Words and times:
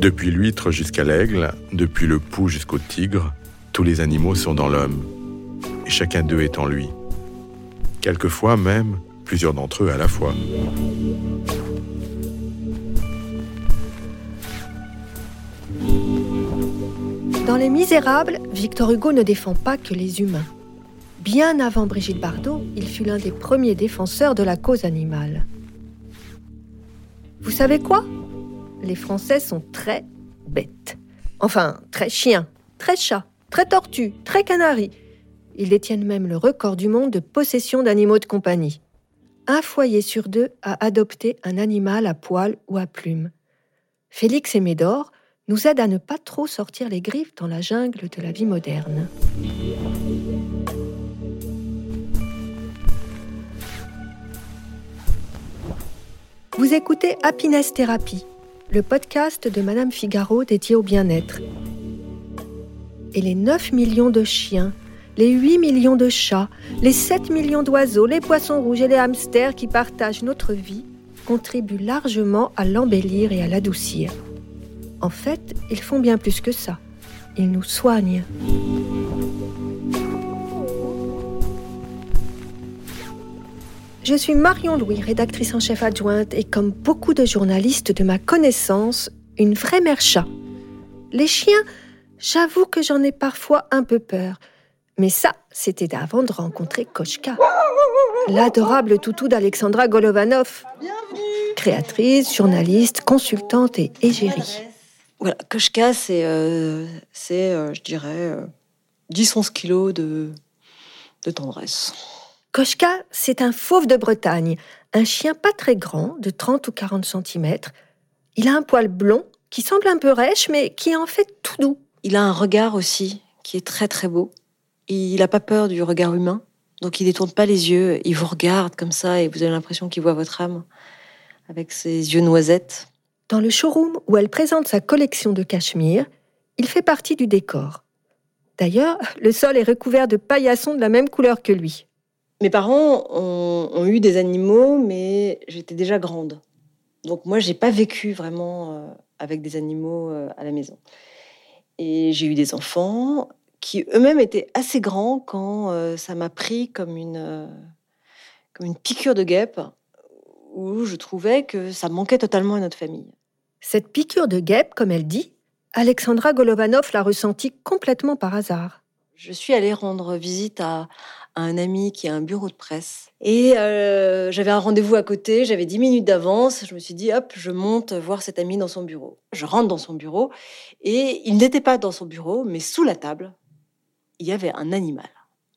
Depuis 0.00 0.30
l'huître 0.32 0.70
jusqu'à 0.72 1.04
l'aigle, 1.04 1.54
depuis 1.72 2.06
le 2.06 2.18
pou 2.18 2.48
jusqu'au 2.48 2.78
tigre, 2.78 3.32
tous 3.72 3.82
les 3.82 4.00
animaux 4.00 4.34
sont 4.34 4.54
dans 4.54 4.68
l'homme, 4.68 5.04
et 5.86 5.90
chacun 5.90 6.22
d'eux 6.22 6.40
est 6.40 6.58
en 6.58 6.66
lui. 6.66 6.88
Quelquefois 8.00 8.56
même, 8.56 8.98
plusieurs 9.32 9.54
d'entre 9.54 9.84
eux 9.84 9.90
à 9.90 9.96
la 9.96 10.08
fois. 10.08 10.34
Dans 17.46 17.56
Les 17.56 17.70
Misérables, 17.70 18.40
Victor 18.52 18.90
Hugo 18.90 19.10
ne 19.12 19.22
défend 19.22 19.54
pas 19.54 19.78
que 19.78 19.94
les 19.94 20.20
humains. 20.20 20.44
Bien 21.20 21.60
avant 21.60 21.86
Brigitte 21.86 22.20
Bardot, 22.20 22.60
il 22.76 22.86
fut 22.86 23.04
l'un 23.04 23.16
des 23.16 23.32
premiers 23.32 23.74
défenseurs 23.74 24.34
de 24.34 24.42
la 24.42 24.58
cause 24.58 24.84
animale. 24.84 25.46
Vous 27.40 27.52
savez 27.52 27.78
quoi? 27.78 28.04
Les 28.82 28.96
Français 28.96 29.40
sont 29.40 29.62
très 29.72 30.04
bêtes. 30.46 30.98
Enfin, 31.40 31.78
très 31.90 32.10
chiens, 32.10 32.46
très 32.76 32.96
chats, 32.96 33.24
très 33.48 33.64
tortues, 33.64 34.12
très 34.26 34.44
canaris. 34.44 34.90
Ils 35.56 35.70
détiennent 35.70 36.04
même 36.04 36.26
le 36.26 36.36
record 36.36 36.76
du 36.76 36.88
monde 36.88 37.10
de 37.10 37.20
possession 37.20 37.82
d'animaux 37.82 38.18
de 38.18 38.26
compagnie. 38.26 38.82
Un 39.48 39.60
foyer 39.60 40.02
sur 40.02 40.28
deux 40.28 40.50
a 40.62 40.84
adopté 40.84 41.36
un 41.42 41.58
animal 41.58 42.06
à 42.06 42.14
poil 42.14 42.56
ou 42.68 42.78
à 42.78 42.86
plumes. 42.86 43.32
Félix 44.08 44.54
et 44.54 44.60
Médor 44.60 45.10
nous 45.48 45.66
aident 45.66 45.80
à 45.80 45.88
ne 45.88 45.98
pas 45.98 46.18
trop 46.18 46.46
sortir 46.46 46.88
les 46.88 47.00
griffes 47.00 47.34
dans 47.34 47.48
la 47.48 47.60
jungle 47.60 48.08
de 48.08 48.22
la 48.22 48.30
vie 48.30 48.46
moderne. 48.46 49.08
Vous 56.56 56.74
écoutez 56.74 57.16
Happiness 57.24 57.74
Therapy, 57.74 58.24
le 58.70 58.82
podcast 58.82 59.48
de 59.48 59.60
Madame 59.60 59.90
Figaro 59.90 60.44
dédié 60.44 60.76
au 60.76 60.82
bien-être. 60.82 61.40
Et 63.14 63.20
les 63.20 63.34
9 63.34 63.72
millions 63.72 64.10
de 64.10 64.22
chiens, 64.22 64.72
les 65.16 65.30
8 65.30 65.58
millions 65.58 65.96
de 65.96 66.08
chats, 66.08 66.48
les 66.80 66.92
7 66.92 67.30
millions 67.30 67.62
d'oiseaux, 67.62 68.06
les 68.06 68.20
poissons 68.20 68.62
rouges 68.62 68.80
et 68.80 68.88
les 68.88 68.96
hamsters 68.96 69.54
qui 69.54 69.66
partagent 69.66 70.22
notre 70.22 70.52
vie 70.52 70.84
contribuent 71.26 71.78
largement 71.78 72.52
à 72.56 72.64
l'embellir 72.64 73.32
et 73.32 73.42
à 73.42 73.46
l'adoucir. 73.46 74.12
En 75.00 75.10
fait, 75.10 75.54
ils 75.70 75.80
font 75.80 75.98
bien 75.98 76.16
plus 76.16 76.40
que 76.40 76.52
ça. 76.52 76.78
Ils 77.36 77.50
nous 77.50 77.62
soignent. 77.62 78.24
Je 84.04 84.14
suis 84.16 84.34
Marion 84.34 84.76
Louis, 84.76 85.00
rédactrice 85.00 85.54
en 85.54 85.60
chef 85.60 85.82
adjointe 85.82 86.34
et 86.34 86.42
comme 86.42 86.70
beaucoup 86.70 87.14
de 87.14 87.24
journalistes 87.24 87.92
de 87.92 88.02
ma 88.02 88.18
connaissance, 88.18 89.10
une 89.38 89.54
vraie 89.54 89.80
mère 89.80 90.00
chat. 90.00 90.26
Les 91.12 91.28
chiens, 91.28 91.62
j'avoue 92.18 92.64
que 92.64 92.82
j'en 92.82 93.02
ai 93.02 93.12
parfois 93.12 93.68
un 93.70 93.84
peu 93.84 94.00
peur. 94.00 94.40
Mais 95.02 95.10
ça, 95.10 95.32
c'était 95.50 95.96
avant 95.96 96.22
de 96.22 96.32
rencontrer 96.32 96.84
Koshka, 96.84 97.36
l'adorable 98.28 99.00
toutou 99.00 99.26
d'Alexandra 99.26 99.88
Golovanov, 99.88 100.62
créatrice, 101.56 102.32
journaliste, 102.32 103.00
consultante 103.00 103.80
et 103.80 103.92
égérie. 104.00 104.62
Voilà, 105.18 105.34
Koshka, 105.50 105.92
c'est, 105.92 106.24
euh, 106.24 106.86
c'est 107.12 107.50
euh, 107.50 107.74
je 107.74 107.80
dirais, 107.82 108.10
euh, 108.14 108.46
10-11 109.12 109.50
kilos 109.50 109.92
de, 109.92 110.30
de 111.26 111.30
tendresse. 111.32 111.92
Koshka, 112.52 113.02
c'est 113.10 113.42
un 113.42 113.50
fauve 113.50 113.88
de 113.88 113.96
Bretagne, 113.96 114.56
un 114.92 115.04
chien 115.04 115.34
pas 115.34 115.52
très 115.52 115.74
grand, 115.74 116.14
de 116.20 116.30
30 116.30 116.68
ou 116.68 116.70
40 116.70 117.04
cm. 117.04 117.56
Il 118.36 118.46
a 118.46 118.54
un 118.54 118.62
poil 118.62 118.86
blond 118.86 119.24
qui 119.50 119.62
semble 119.62 119.88
un 119.88 119.98
peu 119.98 120.12
rêche, 120.12 120.48
mais 120.48 120.72
qui 120.72 120.90
est 120.90 120.96
en 120.96 121.06
fait 121.06 121.26
tout 121.42 121.56
doux. 121.58 121.80
Il 122.04 122.14
a 122.14 122.22
un 122.22 122.32
regard 122.32 122.76
aussi 122.76 123.20
qui 123.42 123.56
est 123.56 123.66
très 123.66 123.88
très 123.88 124.06
beau. 124.06 124.32
Il 124.88 125.16
n'a 125.18 125.28
pas 125.28 125.40
peur 125.40 125.68
du 125.68 125.82
regard 125.82 126.14
humain, 126.14 126.42
donc 126.80 127.00
il 127.00 127.04
détourne 127.04 127.30
pas 127.30 127.46
les 127.46 127.70
yeux. 127.70 128.00
Il 128.04 128.16
vous 128.16 128.26
regarde 128.26 128.76
comme 128.76 128.92
ça 128.92 129.20
et 129.20 129.28
vous 129.28 129.42
avez 129.42 129.52
l'impression 129.52 129.88
qu'il 129.88 130.02
voit 130.02 130.14
votre 130.14 130.40
âme 130.40 130.64
avec 131.48 131.72
ses 131.72 132.14
yeux 132.14 132.20
noisettes. 132.20 132.88
Dans 133.28 133.40
le 133.40 133.50
showroom 133.50 133.98
où 134.08 134.16
elle 134.16 134.28
présente 134.28 134.68
sa 134.68 134.80
collection 134.80 135.32
de 135.32 135.42
cachemire, 135.42 136.06
il 136.58 136.66
fait 136.66 136.82
partie 136.82 137.16
du 137.16 137.26
décor. 137.26 137.84
D'ailleurs, 138.58 138.98
le 139.20 139.32
sol 139.32 139.56
est 139.56 139.62
recouvert 139.62 140.08
de 140.08 140.16
paillassons 140.16 140.74
de 140.74 140.80
la 140.80 140.88
même 140.88 141.08
couleur 141.08 141.42
que 141.42 141.52
lui. 141.52 141.86
Mes 142.42 142.50
parents 142.50 143.06
ont, 143.10 143.70
ont 143.72 143.86
eu 143.86 144.00
des 144.00 144.16
animaux, 144.16 144.76
mais 144.78 145.40
j'étais 145.48 145.74
déjà 145.74 145.98
grande. 145.98 146.40
Donc 147.04 147.24
moi, 147.24 147.38
j'ai 147.38 147.54
pas 147.54 147.70
vécu 147.70 148.12
vraiment 148.12 148.76
euh, 148.76 148.86
avec 149.18 149.42
des 149.42 149.56
animaux 149.56 150.10
euh, 150.10 150.28
à 150.36 150.44
la 150.44 150.52
maison. 150.52 150.78
Et 151.78 152.12
j'ai 152.12 152.26
eu 152.26 152.34
des 152.34 152.54
enfants 152.54 153.28
qui 153.62 153.86
eux-mêmes 153.94 154.20
étaient 154.20 154.48
assez 154.52 154.82
grands 154.82 155.20
quand 155.20 155.70
euh, 155.70 155.96
ça 155.96 156.14
m'a 156.14 156.28
pris 156.28 156.70
comme 156.70 156.98
une, 156.98 157.16
euh, 157.16 157.46
comme 158.52 158.66
une 158.66 158.76
piqûre 158.76 159.14
de 159.14 159.22
guêpe 159.22 159.60
où 160.52 160.84
je 160.84 160.96
trouvais 160.96 161.44
que 161.44 161.72
ça 161.72 161.88
manquait 161.88 162.18
totalement 162.18 162.56
à 162.56 162.60
notre 162.60 162.76
famille. 162.76 163.10
Cette 163.60 163.88
piqûre 163.88 164.28
de 164.28 164.40
guêpe, 164.40 164.74
comme 164.74 164.90
elle 164.90 165.06
dit, 165.06 165.32
Alexandra 165.72 166.34
Golovanov 166.34 166.90
l'a 166.92 167.02
ressentie 167.02 167.52
complètement 167.62 168.16
par 168.16 168.34
hasard. 168.34 168.82
Je 169.14 169.32
suis 169.32 169.54
allée 169.54 169.72
rendre 169.72 170.16
visite 170.16 170.60
à, 170.60 170.88
à 171.36 171.42
un 171.42 171.56
ami 171.56 171.92
qui 171.92 172.08
a 172.08 172.14
un 172.14 172.20
bureau 172.20 172.48
de 172.48 172.54
presse. 172.54 173.10
Et 173.20 173.56
euh, 173.56 174.32
j'avais 174.32 174.50
un 174.50 174.58
rendez-vous 174.58 174.96
à 174.96 175.04
côté, 175.04 175.44
j'avais 175.44 175.66
10 175.66 175.78
minutes 175.78 176.04
d'avance. 176.04 176.64
Je 176.66 176.74
me 176.74 176.80
suis 176.80 176.94
dit, 176.94 177.12
hop, 177.12 177.32
je 177.36 177.52
monte 177.52 177.92
voir 177.92 178.22
cet 178.22 178.40
ami 178.40 178.56
dans 178.56 178.68
son 178.68 178.82
bureau. 178.82 179.20
Je 179.32 179.46
rentre 179.46 179.68
dans 179.68 179.78
son 179.78 179.94
bureau 179.94 180.32
et 180.82 181.22
il 181.24 181.36
n'était 181.36 181.60
pas 181.60 181.78
dans 181.78 181.92
son 181.92 182.06
bureau, 182.06 182.44
mais 182.44 182.60
sous 182.60 182.82
la 182.82 182.96
table, 182.96 183.32
il 184.22 184.26
y 184.26 184.32
avait 184.32 184.52
un 184.54 184.70
animal. 184.70 185.10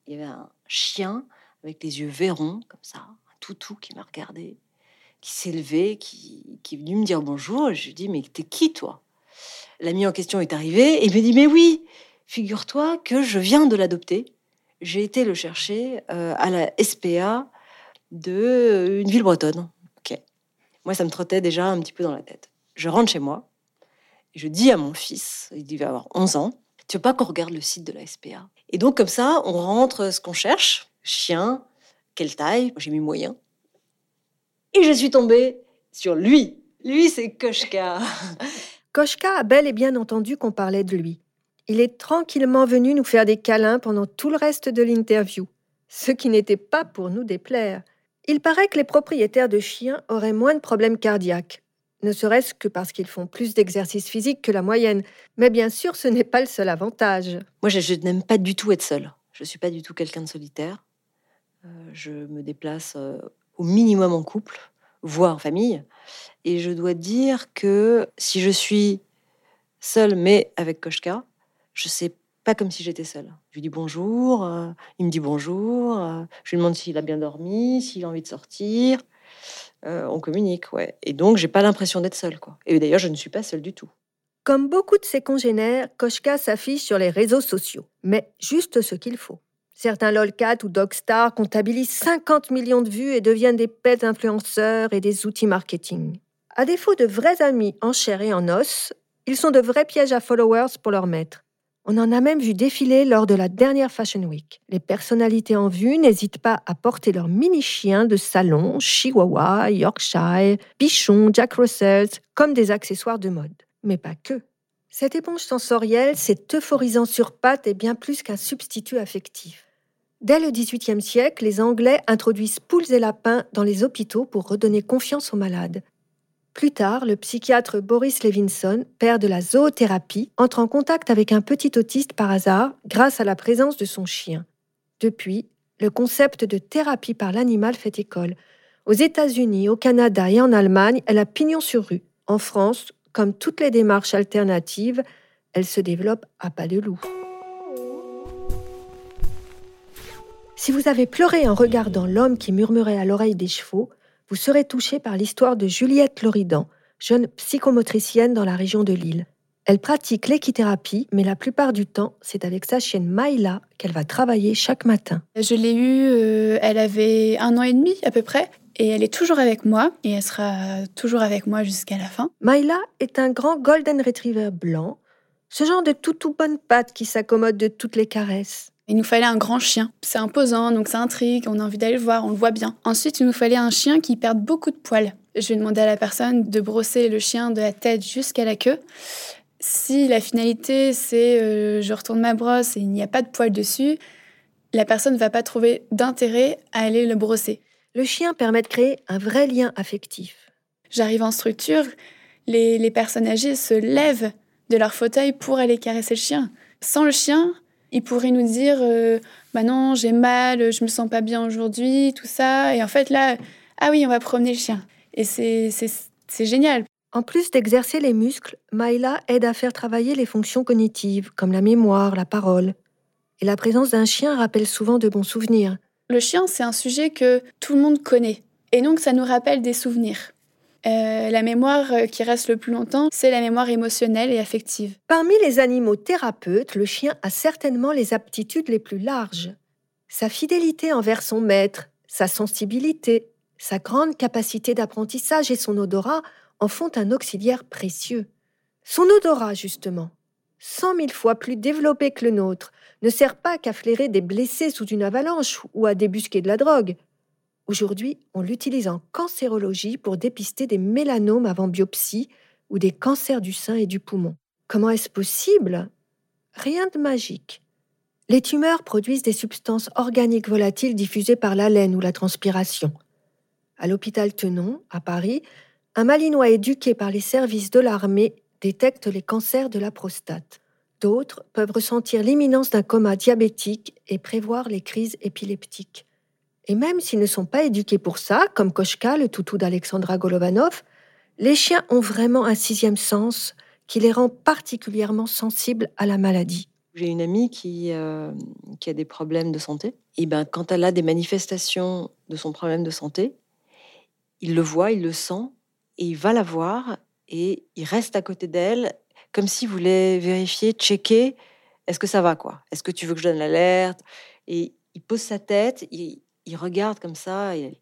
Il 0.08 0.14
y 0.14 0.18
avait 0.18 0.26
un 0.26 0.50
chien 0.68 1.24
avec 1.64 1.84
les 1.84 2.00
yeux 2.00 2.08
verrons, 2.08 2.62
comme 2.68 2.80
ça, 2.82 2.98
un 2.98 3.18
toutou 3.40 3.76
qui 3.76 3.96
m'a 3.96 4.02
regardé, 4.02 4.58
qui 5.22 5.32
s'est 5.32 5.52
levé, 5.52 5.98
qui, 5.98 6.60
est 6.72 6.76
venu 6.76 6.96
me 6.96 7.06
dire 7.06 7.22
bonjour. 7.22 7.72
Je 7.74 7.86
lui 7.86 7.94
dis, 7.94 8.10
mais 8.10 8.24
t'es 8.24 8.42
qui, 8.42 8.74
toi? 8.74 9.04
L'ami 9.80 10.08
en 10.08 10.12
question 10.12 10.40
est 10.40 10.52
arrivé 10.52 10.96
et 10.96 11.06
il 11.06 11.14
me 11.14 11.22
dit, 11.22 11.34
mais 11.34 11.46
oui, 11.46 11.86
figure-toi 12.26 12.98
que 12.98 13.22
je 13.22 13.38
viens 13.38 13.68
de 13.68 13.76
l'adopter. 13.76 14.26
J'ai 14.82 15.04
été 15.04 15.26
le 15.26 15.36
chercher 15.36 16.02
euh, 16.10 16.34
à 16.38 16.50
la 16.50 16.72
SPA 16.82 17.48
de 18.10 18.32
euh, 18.32 19.02
une 19.02 19.12
ville 19.12 19.24
bretonne. 19.24 19.70
Ok. 20.00 20.20
Moi, 20.86 20.96
ça 20.96 21.04
me 21.04 21.12
trottait 21.12 21.42
déjà 21.42 21.68
un 21.68 21.80
petit 21.82 21.94
peu 21.94 22.04
dans 22.04 22.16
la 22.16 22.24
tête. 22.24 22.50
Je 22.74 22.90
rentre 22.90 23.12
chez 23.12 23.20
moi 23.20 23.48
et 24.34 24.40
je 24.40 24.48
dis 24.48 24.72
à 24.72 24.78
mon 24.78 24.96
fils, 24.96 25.50
il 25.56 25.68
devait 25.68 25.86
avoir 25.86 26.08
11 26.16 26.36
ans, 26.36 26.65
tu 26.88 26.98
veux 26.98 27.02
pas 27.02 27.14
qu'on 27.14 27.26
regarde 27.26 27.52
le 27.52 27.62
site 27.62 27.84
de 27.84 27.92
la 27.92 28.06
SPA 28.06 28.50
Et 28.70 28.78
donc, 28.78 28.98
comme 28.98 29.08
ça, 29.08 29.42
on 29.46 29.54
rentre 29.54 30.12
ce 30.14 30.22
qu'on 30.22 30.34
cherche 30.34 30.90
chien, 31.04 31.64
quelle 32.16 32.36
taille? 32.36 32.74
J'ai 32.78 32.92
mis 32.92 33.00
moyen. 33.00 33.36
Et 34.74 34.84
je 34.84 34.92
suis 34.92 35.10
tombée 35.10 35.58
sur 35.92 36.16
lui. 36.16 36.58
Lui, 36.84 37.10
c'est 37.10 37.32
Koshka. 37.32 38.00
Koshka 38.94 39.40
a 39.40 39.44
bel 39.44 39.68
et 39.68 39.74
bien 39.74 39.96
entendu 39.96 40.38
qu'on 40.38 40.52
parlait 40.52 40.84
de 40.84 40.96
lui. 40.96 41.20
Il 41.68 41.80
est 41.80 41.98
tranquillement 41.98 42.66
venu 42.66 42.94
nous 42.94 43.04
faire 43.04 43.26
des 43.26 43.38
câlins 43.38 43.80
pendant 43.80 44.06
tout 44.06 44.30
le 44.30 44.38
reste 44.38 44.70
de 44.70 44.84
l'interview, 44.84 45.48
ce 45.88 46.12
qui 46.12 46.30
n'était 46.30 46.58
pas 46.58 46.86
pour 46.86 47.10
nous 47.10 47.24
déplaire. 47.24 47.82
Il 48.28 48.40
paraît 48.40 48.68
que 48.68 48.78
les 48.78 48.84
propriétaires 48.84 49.50
de 49.50 49.60
chiens 49.60 50.02
auraient 50.10 50.34
moins 50.34 50.54
de 50.54 50.60
problèmes 50.60 50.98
cardiaques, 50.98 51.64
ne 52.04 52.12
serait-ce 52.12 52.54
que 52.54 52.68
parce 52.68 52.92
qu'ils 52.92 53.08
font 53.08 53.28
plus 53.28 53.54
d'exercice 53.54 54.08
physique 54.08 54.42
que 54.42 54.52
la 54.52 54.62
moyenne. 54.62 55.04
Mais 55.38 55.50
bien 55.50 55.70
sûr, 55.70 55.96
ce 55.96 56.08
n'est 56.08 56.24
pas 56.24 56.42
le 56.42 56.46
seul 56.46 56.70
avantage. 56.70 57.40
Moi, 57.62 57.70
je, 57.70 57.94
n'aime 57.96 58.24
pas 58.24 58.38
du 58.38 58.56
tout 58.56 58.72
être 58.72 58.82
seule. 58.82 59.14
Je 59.32 59.44
suis 59.44 59.60
pas 59.60 59.70
du 59.70 59.82
tout 59.82 59.94
quelqu'un 59.94 60.22
de 60.22 60.28
solitaire. 60.28 60.84
Euh, 61.66 61.70
je 61.94 62.12
me 62.12 62.44
déplace 62.44 62.94
euh, 62.96 63.18
au 63.58 63.64
minimum 63.64 64.14
en 64.14 64.24
couple, 64.24 64.60
voire 65.02 65.36
en 65.36 65.40
famille. 65.40 65.84
Et 66.44 66.60
je 66.60 66.72
dois 66.72 66.94
dire 66.94 67.52
que 67.54 68.08
si 68.18 68.42
je 68.42 68.50
suis 68.50 69.02
seule, 69.80 70.16
mais 70.16 70.54
avec 70.58 70.80
Koshka, 70.80 71.24
je 71.74 71.90
sais 71.90 72.14
pas 72.44 72.56
comme 72.56 72.70
si 72.70 72.84
j'étais 72.84 73.04
seule. 73.04 73.34
Je 73.50 73.56
lui 73.56 73.62
dis 73.62 73.70
bonjour, 73.70 74.44
euh, 74.44 74.70
il 75.00 75.08
me 75.08 75.12
dit 75.12 75.20
bonjour, 75.20 75.98
je 76.44 76.52
lui 76.52 76.58
demande 76.58 76.76
s'il 76.76 76.98
a 76.98 77.02
bien 77.02 77.18
dormi, 77.18 77.82
s'il 77.82 78.06
a 78.06 78.10
envie 78.10 78.22
de 78.22 78.28
sortir. 78.28 79.00
Euh, 79.86 80.06
on 80.08 80.20
communique, 80.20 80.74
ouais. 80.74 80.98
Et 81.04 81.14
donc, 81.14 81.38
j'ai 81.38 81.48
pas 81.48 81.62
l'impression 81.62 82.02
d'être 82.02 82.16
seule, 82.16 82.40
quoi. 82.40 82.58
Et 82.66 82.80
d'ailleurs, 82.80 83.00
je 83.00 83.08
ne 83.08 83.16
suis 83.16 83.30
pas 83.30 83.44
seule 83.44 83.62
du 83.62 83.74
tout. 83.74 83.90
Comme 84.44 84.70
beaucoup 84.70 84.98
de 84.98 85.06
ses 85.06 85.22
congénères, 85.22 85.88
Koshka 85.98 86.38
s'affiche 86.38 86.84
sur 86.84 86.98
les 86.98 87.10
réseaux 87.10 87.42
sociaux, 87.42 87.86
mais 88.04 88.32
juste 88.40 88.82
ce 88.82 88.96
qu'il 88.96 89.18
faut. 89.18 89.40
Certains 89.74 90.12
lolcat 90.12 90.58
ou 90.64 90.70
dogstar 90.70 91.34
comptabilisent 91.34 91.90
50 91.90 92.52
millions 92.52 92.82
de 92.82 92.90
vues 92.90 93.14
et 93.14 93.22
deviennent 93.22 93.56
des 93.56 93.68
pets 93.68 94.04
influenceurs 94.04 94.94
et 94.94 95.02
des 95.02 95.26
outils 95.26 95.48
marketing. 95.48 96.20
À 96.56 96.66
défaut 96.66 96.96
de 96.96 97.06
vrais 97.06 97.42
amis 97.42 97.76
en 97.82 97.92
chair 97.92 98.22
et 98.22 98.34
en 98.34 98.48
os, 98.48 98.94
ils 99.28 99.36
sont 99.36 99.52
de 99.52 99.60
vrais 99.60 99.86
pièges 99.86 100.14
à 100.14 100.22
followers 100.22 100.78
pour 100.82 100.92
leur 100.92 101.08
maître. 101.08 101.45
On 101.88 102.00
en 102.00 102.12
a 102.12 102.20
même 102.20 102.40
vu 102.40 102.56
défiler 102.56 103.06
lors 103.06 103.28
de 103.28 103.36
la 103.36 103.48
dernière 103.48 103.92
Fashion 103.92 104.24
Week. 104.24 104.60
Les 104.70 104.80
personnalités 104.80 105.56
en 105.56 105.68
vue 105.68 106.00
n'hésitent 106.00 106.40
pas 106.40 106.64
à 106.66 106.74
porter 106.74 107.12
leurs 107.12 107.28
mini-chiens 107.28 108.06
de 108.06 108.16
salon, 108.18 108.80
Chihuahua, 108.80 109.70
Yorkshire, 109.70 110.58
Bichon, 110.80 111.30
Jack 111.32 111.54
Russell, 111.54 112.10
comme 112.34 112.56
des 112.56 112.72
accessoires 112.72 113.20
de 113.20 113.30
mode. 113.30 113.54
Mais 113.84 113.98
pas 113.98 114.16
que. 114.16 114.42
Cette 114.90 115.14
éponge 115.14 115.42
sensorielle, 115.42 116.18
cet 116.18 116.56
euphorisant 116.56 117.06
sur 117.06 117.34
pattes 117.34 117.68
est 117.68 117.76
bien 117.76 117.94
plus 117.94 118.24
qu'un 118.24 118.38
substitut 118.38 118.98
affectif. 118.98 119.68
Dès 120.22 120.40
le 120.40 120.50
XVIIIe 120.50 121.04
siècle, 121.04 121.44
les 121.44 121.62
Anglais 121.62 122.02
introduisent 122.08 122.60
poules 122.60 122.92
et 122.92 122.98
lapins 122.98 123.44
dans 123.54 123.62
les 123.62 123.84
hôpitaux 123.84 124.26
pour 124.26 124.48
redonner 124.48 124.82
confiance 124.82 125.36
aux 125.36 125.38
malades. 125.38 125.84
Plus 126.56 126.72
tard, 126.72 127.06
le 127.06 127.18
psychiatre 127.18 127.82
Boris 127.82 128.24
Levinson, 128.24 128.86
père 128.98 129.20
de 129.20 129.28
la 129.28 129.42
zoothérapie, 129.42 130.32
entre 130.38 130.60
en 130.60 130.70
contact 130.70 131.10
avec 131.10 131.34
un 131.34 131.42
petit 131.42 131.74
autiste 131.78 132.14
par 132.14 132.32
hasard 132.32 132.72
grâce 132.88 133.20
à 133.20 133.26
la 133.26 133.36
présence 133.36 133.76
de 133.76 133.84
son 133.84 134.06
chien. 134.06 134.46
Depuis, 135.02 135.50
le 135.82 135.90
concept 135.90 136.46
de 136.46 136.58
thérapie 136.58 137.14
par 137.14 137.34
l'animal 137.34 137.76
fait 137.76 138.00
école. 138.00 138.36
Aux 138.86 138.94
États-Unis, 138.94 139.68
au 139.68 139.76
Canada 139.76 140.32
et 140.32 140.40
en 140.40 140.54
Allemagne, 140.54 141.02
elle 141.08 141.18
a 141.18 141.26
pignon 141.26 141.60
sur 141.60 141.88
rue. 141.88 142.04
En 142.26 142.38
France, 142.38 142.94
comme 143.12 143.34
toutes 143.34 143.60
les 143.60 143.70
démarches 143.70 144.14
alternatives, 144.14 145.04
elle 145.52 145.66
se 145.66 145.82
développe 145.82 146.26
à 146.40 146.52
pas 146.52 146.70
de 146.70 146.80
loup. 146.80 147.02
Si 150.56 150.72
vous 150.72 150.88
avez 150.88 151.06
pleuré 151.06 151.50
en 151.50 151.54
regardant 151.54 152.06
l'homme 152.06 152.38
qui 152.38 152.54
murmurait 152.54 152.98
à 152.98 153.04
l'oreille 153.04 153.36
des 153.36 153.50
chevaux, 153.50 153.90
vous 154.30 154.36
serez 154.36 154.66
touché 154.66 155.00
par 155.00 155.18
l'histoire 155.18 155.56
de 155.56 155.68
Juliette 155.68 156.22
Loridan, 156.22 156.68
jeune 157.00 157.28
psychomotricienne 157.28 158.34
dans 158.34 158.46
la 158.46 158.56
région 158.56 158.84
de 158.84 158.94
Lille. 158.94 159.26
Elle 159.66 159.80
pratique 159.80 160.28
l'équithérapie, 160.28 161.08
mais 161.12 161.24
la 161.24 161.36
plupart 161.36 161.74
du 161.74 161.88
temps, 161.88 162.16
c'est 162.22 162.46
avec 162.46 162.66
sa 162.66 162.80
chienne 162.80 163.10
Maïla 163.10 163.62
qu'elle 163.78 163.92
va 163.92 164.04
travailler 164.04 164.54
chaque 164.54 164.86
matin. 164.86 165.24
Je 165.36 165.56
l'ai 165.56 165.74
eue, 165.74 166.08
euh, 166.08 166.60
elle 166.62 166.78
avait 166.78 167.38
un 167.40 167.58
an 167.58 167.64
et 167.64 167.74
demi 167.74 167.96
à 168.04 168.12
peu 168.12 168.22
près, 168.22 168.50
et 168.78 168.90
elle 168.90 169.04
est 169.04 169.14
toujours 169.14 169.40
avec 169.40 169.66
moi, 169.66 169.92
et 170.04 170.12
elle 170.12 170.22
sera 170.22 170.86
toujours 170.96 171.22
avec 171.22 171.48
moi 171.48 171.64
jusqu'à 171.64 171.98
la 171.98 172.06
fin. 172.06 172.30
Maïla 172.42 172.80
est 173.00 173.18
un 173.18 173.32
grand 173.32 173.58
golden 173.58 174.02
retriever 174.02 174.52
blanc, 174.52 175.00
ce 175.50 175.64
genre 175.64 175.84
de 175.84 175.94
toutou 175.94 176.36
bonne 176.38 176.58
patte 176.60 176.94
qui 176.94 177.06
s'accommode 177.06 177.58
de 177.58 177.68
toutes 177.68 177.96
les 177.96 178.08
caresses. 178.08 178.72
Il 178.88 178.96
nous 178.96 179.04
fallait 179.04 179.26
un 179.26 179.38
grand 179.38 179.60
chien. 179.60 179.92
C'est 180.02 180.20
imposant, 180.20 180.72
donc 180.72 180.88
ça 180.88 181.02
intrigue, 181.02 181.46
on 181.48 181.60
a 181.60 181.64
envie 181.64 181.78
d'aller 181.78 181.96
le 181.96 182.00
voir, 182.00 182.26
on 182.26 182.30
le 182.30 182.36
voit 182.36 182.52
bien. 182.52 182.76
Ensuite, 182.84 183.20
il 183.20 183.26
nous 183.26 183.34
fallait 183.34 183.56
un 183.56 183.72
chien 183.72 184.00
qui 184.00 184.16
perde 184.16 184.40
beaucoup 184.40 184.70
de 184.70 184.76
poils. 184.76 185.14
Je 185.36 185.48
vais 185.48 185.56
demander 185.56 185.82
à 185.82 185.86
la 185.86 185.98
personne 185.98 186.44
de 186.44 186.62
brosser 186.62 187.10
le 187.10 187.20
chien 187.20 187.52
de 187.52 187.62
la 187.62 187.74
tête 187.74 188.06
jusqu'à 188.06 188.46
la 188.46 188.56
queue. 188.56 188.80
Si 189.60 190.08
la 190.08 190.22
finalité 190.22 190.94
c'est 190.94 191.42
euh, 191.42 191.82
je 191.82 191.94
retourne 191.94 192.20
ma 192.20 192.36
brosse 192.36 192.78
et 192.78 192.82
il 192.82 192.90
n'y 192.90 193.02
a 193.02 193.08
pas 193.08 193.24
de 193.24 193.28
poils 193.28 193.52
dessus, 193.52 193.98
la 194.74 194.86
personne 194.86 195.14
ne 195.14 195.20
va 195.20 195.30
pas 195.30 195.42
trouver 195.42 195.84
d'intérêt 195.92 196.60
à 196.72 196.82
aller 196.82 197.06
le 197.08 197.16
brosser. 197.16 197.62
Le 197.96 198.04
chien 198.04 198.34
permet 198.34 198.62
de 198.62 198.68
créer 198.68 199.00
un 199.08 199.18
vrai 199.18 199.48
lien 199.48 199.74
affectif. 199.76 200.52
J'arrive 200.92 201.24
en 201.24 201.32
structure, 201.32 201.86
les, 202.46 202.78
les 202.78 202.92
personnes 202.92 203.28
âgées 203.28 203.56
se 203.56 203.74
lèvent 203.74 204.32
de 204.70 204.78
leur 204.78 204.94
fauteuil 204.94 205.34
pour 205.34 205.58
aller 205.58 205.78
caresser 205.78 206.14
le 206.14 206.20
chien. 206.20 206.52
Sans 206.82 207.04
le 207.04 207.12
chien, 207.12 207.54
il 207.92 208.04
pourrait 208.04 208.32
nous 208.32 208.48
dire 208.48 208.78
euh, 208.82 209.20
bah 209.54 209.64
non, 209.64 209.96
j'ai 209.96 210.12
mal, 210.12 210.72
je 210.72 210.84
me 210.84 210.90
sens 210.90 211.10
pas 211.10 211.22
bien 211.22 211.46
aujourd'hui, 211.46 212.14
tout 212.14 212.28
ça. 212.28 212.76
Et 212.76 212.84
en 212.84 212.88
fait, 212.88 213.10
là, 213.10 213.38
ah 213.80 213.90
oui, 213.92 214.04
on 214.06 214.10
va 214.10 214.20
promener 214.20 214.54
le 214.54 214.58
chien. 214.58 214.86
Et 215.14 215.24
c'est 215.24 216.46
génial. 216.46 216.86
En 217.14 217.24
plus 217.24 217.50
d'exercer 217.50 218.02
les 218.02 218.14
muscles, 218.14 218.58
Maïla 218.74 219.22
aide 219.30 219.46
à 219.46 219.54
faire 219.54 219.72
travailler 219.72 220.16
les 220.16 220.26
fonctions 220.26 220.66
cognitives, 220.66 221.32
comme 221.34 221.54
la 221.54 221.62
mémoire, 221.62 222.16
la 222.16 222.26
parole. 222.26 222.74
Et 223.40 223.46
la 223.46 223.56
présence 223.56 223.92
d'un 223.92 224.06
chien 224.06 224.36
rappelle 224.36 224.68
souvent 224.68 225.00
de 225.00 225.08
bons 225.08 225.24
souvenirs. 225.24 225.78
Le 226.10 226.20
chien, 226.20 226.46
c'est 226.48 226.64
un 226.64 226.74
sujet 226.74 227.10
que 227.10 227.42
tout 227.62 227.76
le 227.76 227.82
monde 227.82 228.04
connaît. 228.04 228.44
Et 228.72 228.82
donc, 228.82 229.00
ça 229.00 229.14
nous 229.14 229.24
rappelle 229.24 229.62
des 229.62 229.74
souvenirs. 229.74 230.35
Euh, 230.88 231.30
la 231.32 231.42
mémoire 231.42 231.92
euh, 231.92 232.06
qui 232.06 232.24
reste 232.24 232.48
le 232.48 232.58
plus 232.58 232.72
longtemps, 232.72 233.10
c'est 233.12 233.32
la 233.32 233.42
mémoire 233.42 233.70
émotionnelle 233.70 234.32
et 234.32 234.38
affective. 234.38 234.98
Parmi 235.08 235.34
les 235.42 235.60
animaux 235.60 235.96
thérapeutes, 235.96 236.76
le 236.76 236.86
chien 236.86 237.16
a 237.24 237.32
certainement 237.32 237.92
les 237.92 238.14
aptitudes 238.14 238.70
les 238.70 238.78
plus 238.78 239.00
larges. 239.00 239.52
Sa 240.08 240.30
fidélité 240.30 240.94
envers 240.94 241.24
son 241.24 241.42
maître, 241.42 241.90
sa 242.08 242.28
sensibilité, 242.28 243.28
sa 243.58 243.80
grande 243.80 244.16
capacité 244.16 244.76
d'apprentissage 244.76 245.50
et 245.50 245.56
son 245.56 245.76
odorat 245.78 246.22
en 246.60 246.68
font 246.68 246.92
un 246.96 247.12
auxiliaire 247.12 247.64
précieux. 247.64 248.28
Son 248.84 249.04
odorat, 249.18 249.56
justement, 249.56 250.12
cent 250.60 250.94
mille 250.94 251.12
fois 251.12 251.34
plus 251.36 251.56
développé 251.56 252.12
que 252.12 252.26
le 252.26 252.32
nôtre, 252.32 252.72
ne 253.02 253.10
sert 253.10 253.36
pas 253.36 253.58
qu'à 253.58 253.74
flairer 253.74 254.08
des 254.08 254.22
blessés 254.22 254.70
sous 254.70 254.86
une 254.86 255.04
avalanche 255.04 255.62
ou 255.74 255.88
à 255.88 255.96
débusquer 255.96 256.42
de 256.42 256.48
la 256.48 256.58
drogue. 256.58 256.96
Aujourd'hui, 257.68 258.20
on 258.36 258.42
l'utilise 258.42 258.88
en 258.88 259.02
cancérologie 259.12 259.98
pour 259.98 260.18
dépister 260.18 260.68
des 260.68 260.78
mélanomes 260.78 261.48
avant 261.48 261.68
biopsie 261.68 262.30
ou 262.70 262.78
des 262.78 262.92
cancers 262.92 263.42
du 263.42 263.54
sein 263.54 263.76
et 263.76 263.88
du 263.88 264.00
poumon. 264.00 264.36
Comment 264.68 264.92
est-ce 264.92 265.10
possible? 265.10 265.90
Rien 266.54 266.88
de 266.94 267.00
magique. 267.00 267.64
Les 268.30 268.42
tumeurs 268.42 268.84
produisent 268.84 269.24
des 269.24 269.34
substances 269.34 269.90
organiques 269.96 270.50
volatiles 270.50 270.96
diffusées 270.96 271.36
par 271.36 271.56
l'haleine 271.56 271.96
ou 271.96 272.00
la 272.00 272.12
transpiration. 272.12 272.92
À 273.78 273.88
l'hôpital 273.88 274.34
Tenon, 274.34 274.82
à 274.90 275.02
Paris, 275.02 275.42
un 275.96 276.04
Malinois 276.04 276.50
éduqué 276.50 276.94
par 276.94 277.12
les 277.12 277.20
services 277.20 277.72
de 277.72 277.80
l'armée 277.80 278.36
détecte 278.62 279.08
les 279.08 279.22
cancers 279.22 279.70
de 279.70 279.80
la 279.80 279.92
prostate. 279.92 280.60
D'autres 281.02 281.46
peuvent 281.54 281.72
ressentir 281.72 282.24
l'imminence 282.24 282.70
d'un 282.70 282.84
coma 282.84 283.16
diabétique 283.16 283.96
et 284.08 284.18
prévoir 284.18 284.70
les 284.70 284.82
crises 284.82 285.18
épileptiques. 285.22 286.06
Et 286.68 286.76
même 286.76 287.00
s'ils 287.00 287.20
ne 287.20 287.26
sont 287.26 287.46
pas 287.46 287.64
éduqués 287.64 287.98
pour 287.98 288.18
ça, 288.18 288.48
comme 288.56 288.74
Koshka, 288.74 289.18
le 289.18 289.30
toutou 289.30 289.58
d'Alexandra 289.58 290.18
Golovanov, 290.18 290.84
les 291.38 291.56
chiens 291.56 291.84
ont 291.90 292.00
vraiment 292.00 292.46
un 292.46 292.56
sixième 292.56 292.98
sens 292.98 293.56
qui 293.88 294.00
les 294.00 294.12
rend 294.12 294.30
particulièrement 294.30 295.28
sensibles 295.28 295.90
à 295.98 296.06
la 296.06 296.18
maladie. 296.18 296.70
J'ai 296.96 297.08
une 297.08 297.22
amie 297.22 297.50
qui, 297.50 297.92
euh, 297.92 298.32
qui 298.80 298.90
a 298.90 298.94
des 298.94 299.06
problèmes 299.06 299.52
de 299.52 299.60
santé. 299.60 299.96
Et 300.18 300.26
ben, 300.26 300.46
quand 300.46 300.72
elle 300.72 300.84
a 300.84 300.92
des 300.92 301.02
manifestations 301.02 302.10
de 302.30 302.36
son 302.36 302.52
problème 302.52 302.84
de 302.84 302.90
santé, 302.90 303.36
il 304.42 304.56
le 304.56 304.62
voit, 304.62 304.92
il 304.92 305.02
le 305.02 305.12
sent, 305.12 305.52
et 305.98 306.06
il 306.06 306.16
va 306.16 306.34
la 306.34 306.44
voir, 306.44 306.98
et 307.28 307.66
il 307.76 307.84
reste 307.84 308.16
à 308.16 308.22
côté 308.22 308.48
d'elle, 308.48 308.94
comme 309.34 309.48
s'il 309.48 309.68
voulait 309.68 310.20
vérifier, 310.20 310.72
checker, 310.72 311.36
est-ce 311.88 312.00
que 312.00 312.08
ça 312.08 312.22
va, 312.22 312.36
quoi? 312.36 312.62
Est-ce 312.72 312.82
que 312.82 312.92
tu 312.92 313.06
veux 313.06 313.14
que 313.14 313.20
je 313.20 313.28
donne 313.28 313.38
l'alerte? 313.38 314.00
Et 314.48 314.74
il 314.94 315.02
pose 315.02 315.22
sa 315.22 315.40
tête, 315.40 315.86
il 316.46 316.56
regarde 316.56 317.00
comme 317.00 317.16
ça, 317.16 317.56
il 317.56 317.76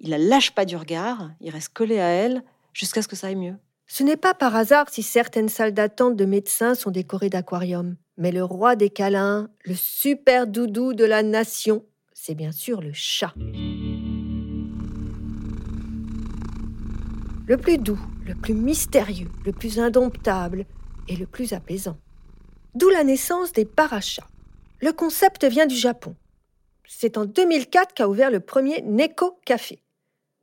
la, 0.00 0.18
lâche 0.18 0.52
pas 0.52 0.64
du 0.64 0.76
regard, 0.76 1.30
il 1.40 1.50
reste 1.50 1.72
collé 1.72 1.98
à 1.98 2.08
elle 2.08 2.42
jusqu'à 2.72 3.02
ce 3.02 3.08
que 3.08 3.16
ça 3.16 3.28
aille 3.28 3.36
mieux. 3.36 3.56
Ce 3.86 4.02
n'est 4.02 4.16
pas 4.16 4.34
par 4.34 4.56
hasard 4.56 4.88
si 4.90 5.02
certaines 5.02 5.48
salles 5.48 5.72
d'attente 5.72 6.16
de 6.16 6.24
médecins 6.24 6.74
sont 6.74 6.90
décorées 6.90 7.30
d'aquariums. 7.30 7.96
Mais 8.18 8.32
le 8.32 8.42
roi 8.42 8.74
des 8.74 8.90
câlins, 8.90 9.48
le 9.64 9.74
super 9.74 10.46
doudou 10.46 10.94
de 10.94 11.04
la 11.04 11.22
nation, 11.22 11.84
c'est 12.12 12.34
bien 12.34 12.50
sûr 12.50 12.80
le 12.80 12.92
chat. 12.92 13.32
Le 17.46 17.56
plus 17.56 17.78
doux, 17.78 18.00
le 18.24 18.34
plus 18.34 18.54
mystérieux, 18.54 19.30
le 19.44 19.52
plus 19.52 19.78
indomptable 19.78 20.66
et 21.08 21.14
le 21.14 21.26
plus 21.26 21.52
apaisant. 21.52 21.96
D'où 22.74 22.88
la 22.88 23.04
naissance 23.04 23.52
des 23.52 23.64
parachats. 23.64 24.26
Le 24.80 24.92
concept 24.92 25.44
vient 25.44 25.66
du 25.66 25.76
Japon. 25.76 26.16
C'est 26.88 27.18
en 27.18 27.24
2004 27.24 27.94
qu'a 27.94 28.08
ouvert 28.08 28.30
le 28.30 28.40
premier 28.40 28.82
Neko 28.82 29.38
Café. 29.44 29.82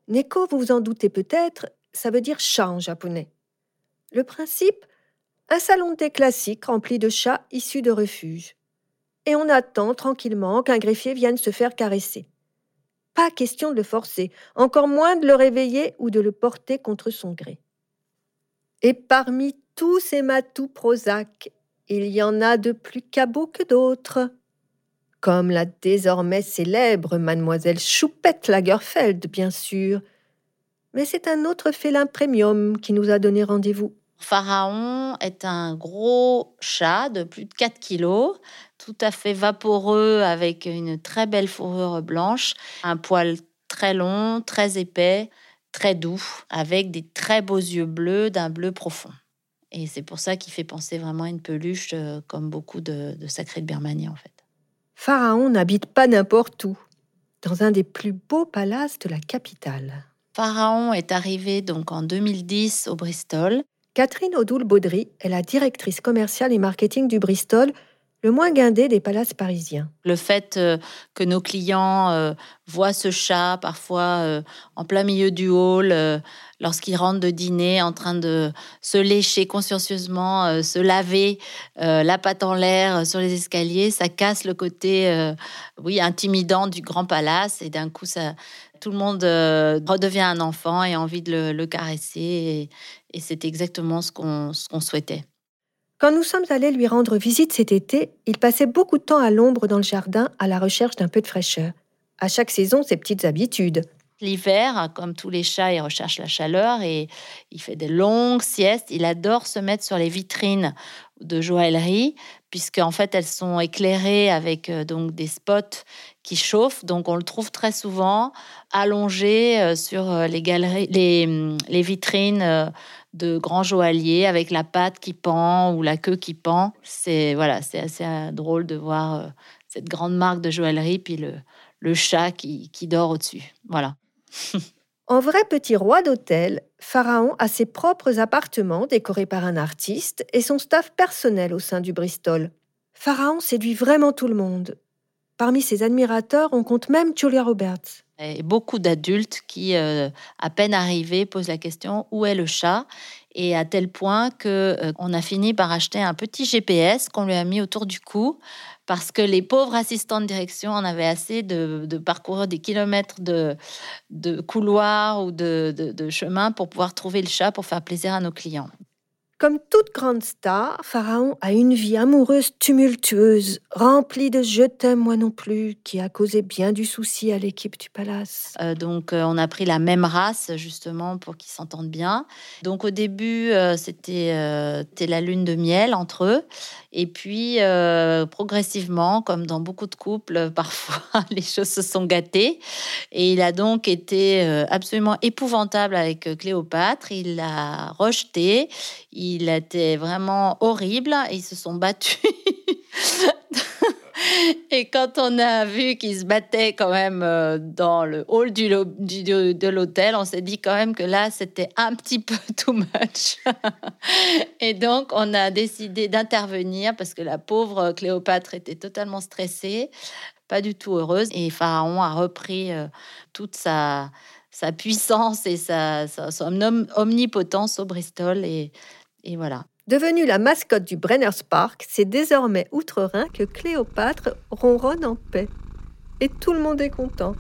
Neko, 0.08 0.48
vous 0.50 0.58
vous 0.60 0.72
en 0.72 0.82
doutez 0.82 1.10
peut-être, 1.10 1.68
ça 1.94 2.12
veut 2.12 2.22
dire 2.22 2.40
chat 2.40 2.70
en 2.70 2.80
japonais. 2.80 3.30
Le 4.12 4.24
principe 4.24 4.86
Un 5.50 5.60
salon 5.60 5.92
de 5.92 5.96
thé 5.96 6.12
classique 6.12 6.66
rempli 6.66 7.00
de 7.00 7.10
chats 7.10 7.46
issus 7.52 7.82
de 7.82 7.92
refuges. 7.92 8.56
Et 9.26 9.36
on 9.36 9.48
attend 9.48 9.94
tranquillement 9.94 10.64
qu'un 10.64 10.78
greffier 10.78 11.14
vienne 11.14 11.38
se 11.38 11.52
faire 11.52 11.76
caresser. 11.76 12.28
Pas 13.14 13.32
question 13.32 13.72
de 13.72 13.76
le 13.76 13.84
forcer, 13.84 14.32
encore 14.56 14.88
moins 14.88 15.16
de 15.16 15.28
le 15.28 15.36
réveiller 15.36 15.94
ou 16.00 16.10
de 16.10 16.20
le 16.20 16.32
porter 16.32 16.80
contre 16.80 17.10
son 17.10 17.32
gré. 17.32 17.60
Et 18.82 18.94
parmi 18.94 19.56
tous 19.76 20.00
ces 20.00 20.22
matous 20.22 20.68
Prozac, 20.68 21.52
il 21.88 22.06
y 22.08 22.22
en 22.22 22.42
a 22.42 22.58
de 22.58 22.72
plus 22.72 23.02
cabots 23.02 23.48
que 23.48 23.64
d'autres, 23.64 24.30
comme 25.24 25.52
la 25.52 25.64
désormais 25.64 26.42
célèbre 26.42 27.18
mademoiselle 27.18 27.80
Choupette 27.80 28.50
Lagerfeld, 28.50 29.26
bien 29.28 29.52
sûr. 29.52 30.02
Mais 30.94 31.06
c'est 31.06 31.30
un 31.30 31.46
autre 31.46 31.72
félin 31.72 32.06
premium 32.06 32.78
qui 32.78 32.92
nous 32.92 33.10
a 33.10 33.20
donné 33.20 33.46
rendez-vous. 33.46 33.96
Pharaon 34.18 35.16
est 35.22 35.46
un 35.46 35.76
gros 35.76 36.58
chat 36.60 37.08
de 37.08 37.24
plus 37.24 37.46
de 37.46 37.54
4 37.54 37.80
kilos, 37.80 38.38
tout 38.78 38.98
à 39.00 39.12
fait 39.12 39.32
vaporeux 39.32 40.20
avec 40.20 40.66
une 40.66 41.00
très 41.00 41.26
belle 41.26 41.48
fourrure 41.48 42.02
blanche, 42.02 42.56
un 42.84 42.98
poil 42.98 43.38
très 43.70 43.94
long, 43.94 44.42
très 44.42 44.78
épais, 44.78 45.30
très 45.72 45.96
doux, 45.96 46.22
avec 46.50 46.92
des 46.92 47.08
très 47.08 47.42
beaux 47.42 47.56
yeux 47.56 47.86
bleus 47.86 48.30
d'un 48.30 48.50
bleu 48.50 48.74
profond. 48.74 49.12
Et 49.72 49.88
c'est 49.88 50.04
pour 50.04 50.20
ça 50.20 50.36
qu'il 50.36 50.52
fait 50.52 50.66
penser 50.66 50.98
vraiment 50.98 51.24
à 51.24 51.30
une 51.30 51.42
peluche, 51.42 51.92
euh, 51.94 52.20
comme 52.28 52.50
beaucoup 52.50 52.82
de, 52.82 53.16
de 53.16 53.28
sacrés 53.28 53.62
de 53.62 53.66
Birmanie 53.66 54.10
en 54.10 54.16
fait. 54.16 54.33
Pharaon 55.06 55.50
n'habite 55.50 55.86
pas 55.86 56.08
n'importe 56.08 56.64
où, 56.64 56.78
dans 57.42 57.62
un 57.62 57.72
des 57.72 57.84
plus 57.84 58.14
beaux 58.14 58.46
palaces 58.46 59.00
de 59.00 59.10
la 59.10 59.20
capitale. 59.20 60.06
Pharaon 60.34 60.94
est 60.94 61.12
arrivé 61.12 61.62
donc 61.62 61.92
en 61.92 62.04
2010 62.04 62.88
au 62.88 62.96
Bristol. 62.96 63.64
Catherine 63.96 64.34
Odoul-Baudry 64.34 65.10
est 65.20 65.28
la 65.28 65.42
directrice 65.42 66.00
commerciale 66.00 66.54
et 66.54 66.58
marketing 66.58 67.10
du 67.10 67.20
Bristol, 67.20 67.74
le 68.24 68.32
moins 68.32 68.52
guindé 68.52 68.88
des 68.88 69.02
palaces 69.02 69.34
parisiens. 69.34 69.90
Le 70.06 70.16
fait 70.16 70.56
euh, 70.56 70.78
que 71.14 71.26
nos 71.26 71.42
clients 71.42 72.10
euh, 72.12 72.34
voient 72.66 72.94
ce 72.94 73.12
chat 73.12 73.60
parfois 73.62 74.22
euh, 74.22 74.42
en 74.78 74.86
plein 74.86 75.04
milieu 75.04 75.30
du 75.30 75.50
hall, 75.50 75.94
lorsqu'ils 76.62 76.96
rentrent 76.96 77.20
de 77.20 77.30
dîner, 77.30 77.82
en 77.82 77.92
train 77.92 78.16
de 78.16 78.54
se 78.82 78.98
lécher 78.98 79.46
consciencieusement, 79.46 80.64
se 80.64 80.80
laver 80.80 81.38
la 81.76 82.18
patte 82.18 82.44
en 82.44 82.54
l'air 82.54 83.06
sur 83.06 83.20
les 83.20 83.34
escaliers, 83.34 83.92
ça 83.92 84.08
casse 84.08 84.46
le 84.46 84.54
côté, 84.54 85.34
oui, 85.84 86.00
intimidant 86.00 86.68
du 86.68 86.82
grand 86.82 87.06
palace 87.06 87.62
et 87.62 87.70
d'un 87.70 87.90
coup, 87.90 88.06
ça, 88.06 88.36
tout 88.80 88.92
le 88.92 88.98
monde 88.98 89.24
redevient 89.24 90.22
un 90.22 90.40
enfant 90.40 90.84
et 90.84 90.94
a 90.94 91.02
envie 91.02 91.22
de 91.22 91.52
le, 91.52 91.66
caresser. 91.66 92.70
Et, 93.14 93.20
c'est 93.20 93.44
exactement 93.44 94.02
ce 94.02 94.12
qu'on 94.12 94.80
souhaitait. 94.80 95.26
Quand 96.04 96.12
nous 96.12 96.24
sommes 96.24 96.44
allés 96.50 96.72
lui 96.72 96.86
rendre 96.86 97.16
visite 97.16 97.54
cet 97.54 97.72
été, 97.72 98.12
il 98.26 98.38
passait 98.38 98.66
beaucoup 98.66 98.98
de 98.98 99.04
temps 99.04 99.20
à 99.20 99.32
l'ombre 99.32 99.68
dans 99.68 99.78
le 99.78 99.84
jardin 99.84 100.28
à 100.38 100.50
la 100.50 100.60
recherche 100.60 100.98
d'un 100.98 101.08
peu 101.08 101.22
de 101.22 101.28
fraîcheur. 101.28 101.72
À 102.20 102.28
chaque 102.28 102.52
saison, 102.52 102.84
ses 102.84 102.98
petites 102.98 103.24
habitudes. 103.24 103.84
L'hiver, 104.20 104.90
comme 104.96 105.14
tous 105.14 105.30
les 105.30 105.44
chats, 105.44 105.72
il 105.72 105.80
recherche 105.80 106.20
la 106.20 106.28
chaleur 106.28 106.82
et 106.82 107.08
il 107.52 107.62
fait 107.62 107.78
des 107.78 107.88
longues 107.88 108.42
siestes. 108.42 108.88
Il 108.90 109.06
adore 109.06 109.48
se 109.48 109.60
mettre 109.60 109.86
sur 109.86 109.98
les 109.98 110.10
vitrines 110.10 110.76
de 111.22 111.40
joaillerie, 111.40 112.16
puisque 112.50 112.80
en 112.80 112.92
fait 112.92 113.16
elles 113.16 113.24
sont 113.24 113.62
éclairées 113.62 114.30
avec 114.30 114.70
euh, 114.70 114.84
donc 114.84 115.12
des 115.12 115.28
spots 115.28 115.86
qui 116.22 116.36
chauffent. 116.36 116.84
Donc 116.84 117.08
on 117.08 117.16
le 117.16 117.24
trouve 117.24 117.50
très 117.50 117.72
souvent 117.72 118.34
allongé 118.74 119.62
euh, 119.62 119.76
sur 119.76 120.12
euh, 120.12 120.28
les 120.28 120.42
galeries, 120.42 120.88
les, 120.88 121.26
hum, 121.28 121.58
les 121.70 121.82
vitrines 121.82 122.74
de 123.14 123.38
grands 123.38 123.64
joailliers 123.64 124.26
avec 124.26 124.50
la 124.50 124.64
patte 124.64 125.00
qui 125.00 125.14
pend 125.14 125.74
ou 125.76 125.82
la 125.82 125.98
queue 125.98 126.16
qui 126.16 126.34
pend. 126.34 126.74
C'est 126.82 127.36
voilà, 127.36 127.62
c'est 127.62 127.80
assez 127.80 128.06
euh, 128.06 128.32
drôle 128.32 128.66
de 128.66 128.76
voir 128.76 129.16
euh, 129.16 129.28
cette 129.68 129.88
grande 129.88 130.16
marque 130.16 130.42
de 130.42 130.50
joaillerie 130.50 131.00
puis 131.00 131.18
le, 131.18 131.34
le 131.80 131.94
chat 131.94 132.32
qui, 132.32 132.70
qui 132.70 132.88
dort 132.88 133.12
au-dessus. 133.12 133.44
Voilà. 133.70 133.96
en 135.08 135.20
vrai 135.20 135.40
petit 135.50 135.76
roi 135.76 136.02
d'hôtel, 136.02 136.62
Pharaon 136.80 137.36
a 137.40 137.48
ses 137.48 137.66
propres 137.66 138.20
appartements 138.20 138.88
décorés 138.88 139.26
par 139.26 139.46
un 139.46 139.58
artiste 139.58 140.26
et 140.34 140.42
son 140.42 140.58
staff 140.58 140.92
personnel 140.96 141.54
au 141.54 141.60
sein 141.60 141.82
du 141.82 141.94
Bristol. 141.94 142.52
Pharaon 142.94 143.40
séduit 143.40 143.74
vraiment 143.74 144.12
tout 144.12 144.28
le 144.28 144.36
monde. 144.36 144.78
Parmi 145.38 145.62
ses 145.62 145.84
admirateurs, 145.84 146.50
on 146.52 146.64
compte 146.64 146.90
même 146.90 147.14
Julia 147.16 147.44
Roberts. 147.44 148.03
Et 148.20 148.44
beaucoup 148.44 148.78
d'adultes 148.78 149.42
qui, 149.48 149.76
euh, 149.76 150.10
à 150.38 150.50
peine 150.52 150.74
arrivés, 150.74 151.26
posent 151.26 151.48
la 151.48 151.58
question 151.58 152.06
où 152.12 152.26
est 152.26 152.36
le 152.36 152.46
chat? 152.46 152.86
Et 153.34 153.56
à 153.56 153.66
tel 153.66 153.90
point 153.90 154.30
que 154.30 154.78
euh, 154.80 154.94
on 155.00 155.14
a 155.14 155.22
fini 155.22 155.56
par 155.56 155.72
acheter 155.72 156.02
un 156.02 156.14
petit 156.14 156.46
GPS 156.46 157.10
qu'on 157.10 157.26
lui 157.26 157.34
a 157.34 157.44
mis 157.44 157.60
autour 157.60 157.88
du 157.88 158.00
cou 158.00 158.40
parce 158.86 159.12
que 159.12 159.24
les 159.24 159.42
pauvres 159.42 159.74
assistants 159.74 160.22
de 160.22 160.28
direction 160.28 160.72
en 160.72 160.86
avaient 160.86 161.08
assez 161.08 161.42
de, 161.42 161.88
parcourir 162.06 162.48
des 162.48 162.60
kilomètres 162.60 163.16
de, 163.20 163.58
couloirs 164.42 165.26
ou 165.26 165.32
de, 165.32 165.74
de 165.76 166.10
chemins 166.10 166.52
pour 166.52 166.70
pouvoir 166.70 166.94
trouver 166.94 167.22
le 167.22 167.30
chat 167.30 167.52
pour 167.52 167.66
faire 167.66 167.82
plaisir 167.82 168.14
à 168.14 168.20
nos 168.20 168.32
clients. 168.32 168.70
Comme 169.44 169.60
toute 169.70 169.94
grande 169.94 170.24
star, 170.24 170.80
Pharaon 170.84 171.36
a 171.42 171.52
une 171.52 171.74
vie 171.74 171.98
amoureuse 171.98 172.52
tumultueuse, 172.60 173.60
remplie 173.72 174.30
de 174.30 174.42
je 174.42 174.64
t'aime 174.64 175.00
moi 175.00 175.18
non 175.18 175.32
plus, 175.32 175.76
qui 175.84 176.00
a 176.00 176.08
causé 176.08 176.42
bien 176.42 176.72
du 176.72 176.86
souci 176.86 177.30
à 177.34 177.40
l'équipe 177.40 177.78
du 177.78 177.90
palace. 177.90 178.54
Euh, 178.62 178.74
donc 178.74 179.12
euh, 179.12 179.22
on 179.26 179.38
a 179.38 179.46
pris 179.50 179.66
la 179.66 179.80
même 179.80 180.06
race 180.06 180.52
justement 180.56 181.18
pour 181.18 181.36
qu'ils 181.36 181.52
s'entendent 181.52 181.90
bien. 181.90 182.26
Donc 182.62 182.86
au 182.86 182.90
début 182.90 183.52
euh, 183.52 183.76
c'était 183.76 184.32
la 185.08 185.20
lune 185.20 185.44
de 185.44 185.56
miel 185.56 185.94
entre 185.94 186.24
eux, 186.24 186.44
et 186.94 187.06
puis 187.06 187.58
progressivement, 188.32 189.22
comme 189.22 189.46
dans 189.46 189.60
beaucoup 189.60 189.88
de 189.88 189.96
couples, 189.96 190.52
parfois 190.56 191.26
les 191.32 191.42
choses 191.42 191.68
se 191.68 191.82
sont 191.82 192.06
gâtées, 192.06 192.62
et 193.12 193.34
il 193.34 193.42
a 193.42 193.52
donc 193.52 193.90
été 193.90 194.42
absolument 194.70 195.18
épouvantable 195.22 195.96
avec 195.96 196.30
Cléopâtre. 196.38 197.12
Il 197.12 197.36
l'a 197.36 197.92
rejeté. 198.00 198.70
Il 199.12 199.33
était 199.50 199.98
vraiment 199.98 200.58
horrible. 200.60 201.16
Ils 201.32 201.42
se 201.42 201.56
sont 201.56 201.74
battus. 201.74 202.20
Et 204.72 204.90
quand 204.90 205.18
on 205.18 205.38
a 205.40 205.66
vu 205.66 205.96
qu'ils 205.98 206.20
se 206.20 206.26
battaient 206.26 206.74
quand 206.74 206.90
même 206.90 207.22
euh, 207.24 207.58
dans 207.60 208.06
le 208.06 208.26
hall 208.28 208.52
du, 208.52 208.70
de 208.70 209.68
l'hôtel, 209.68 210.16
on 210.16 210.26
s'est 210.26 210.42
dit 210.42 210.60
quand 210.60 210.74
même 210.74 210.96
que 210.96 211.04
là, 211.04 211.30
c'était 211.30 211.70
un 211.78 211.96
petit 211.96 212.20
peu 212.20 212.36
too 212.58 212.74
much. 212.74 213.38
Et 214.60 214.74
donc, 214.74 215.12
on 215.14 215.34
a 215.34 215.52
décidé 215.52 216.08
d'intervenir 216.08 216.96
parce 216.96 217.14
que 217.14 217.22
la 217.22 217.38
pauvre 217.38 217.92
Cléopâtre 217.92 218.54
était 218.54 218.76
totalement 218.76 219.22
stressée, 219.22 219.92
pas 220.48 220.62
du 220.62 220.76
tout 220.76 220.96
heureuse. 220.96 221.30
Et 221.32 221.50
Pharaon 221.50 222.02
a 222.02 222.14
repris 222.14 222.72
euh, 222.72 222.88
toute 223.34 223.56
sa, 223.56 224.12
sa 224.52 224.72
puissance 224.72 225.46
et 225.46 225.58
sa, 225.58 226.08
son 226.08 226.62
omnipotence 226.96 227.80
au 227.80 227.86
Bristol. 227.86 228.46
Et 228.46 228.72
et 229.24 229.36
voilà. 229.36 229.66
Devenue 229.88 230.26
la 230.26 230.40
mascotte 230.40 230.86
du 230.86 230.96
Brenner's 230.96 231.44
Park, 231.44 231.86
c'est 231.90 232.06
désormais 232.06 232.68
outre-Rhin 232.72 233.26
que 233.34 233.44
Cléopâtre 233.44 234.38
ronronne 234.50 235.04
en 235.04 235.16
paix. 235.16 235.50
Et 236.22 236.30
tout 236.30 236.54
le 236.54 236.60
monde 236.60 236.80
est 236.80 236.90
content. 236.90 237.36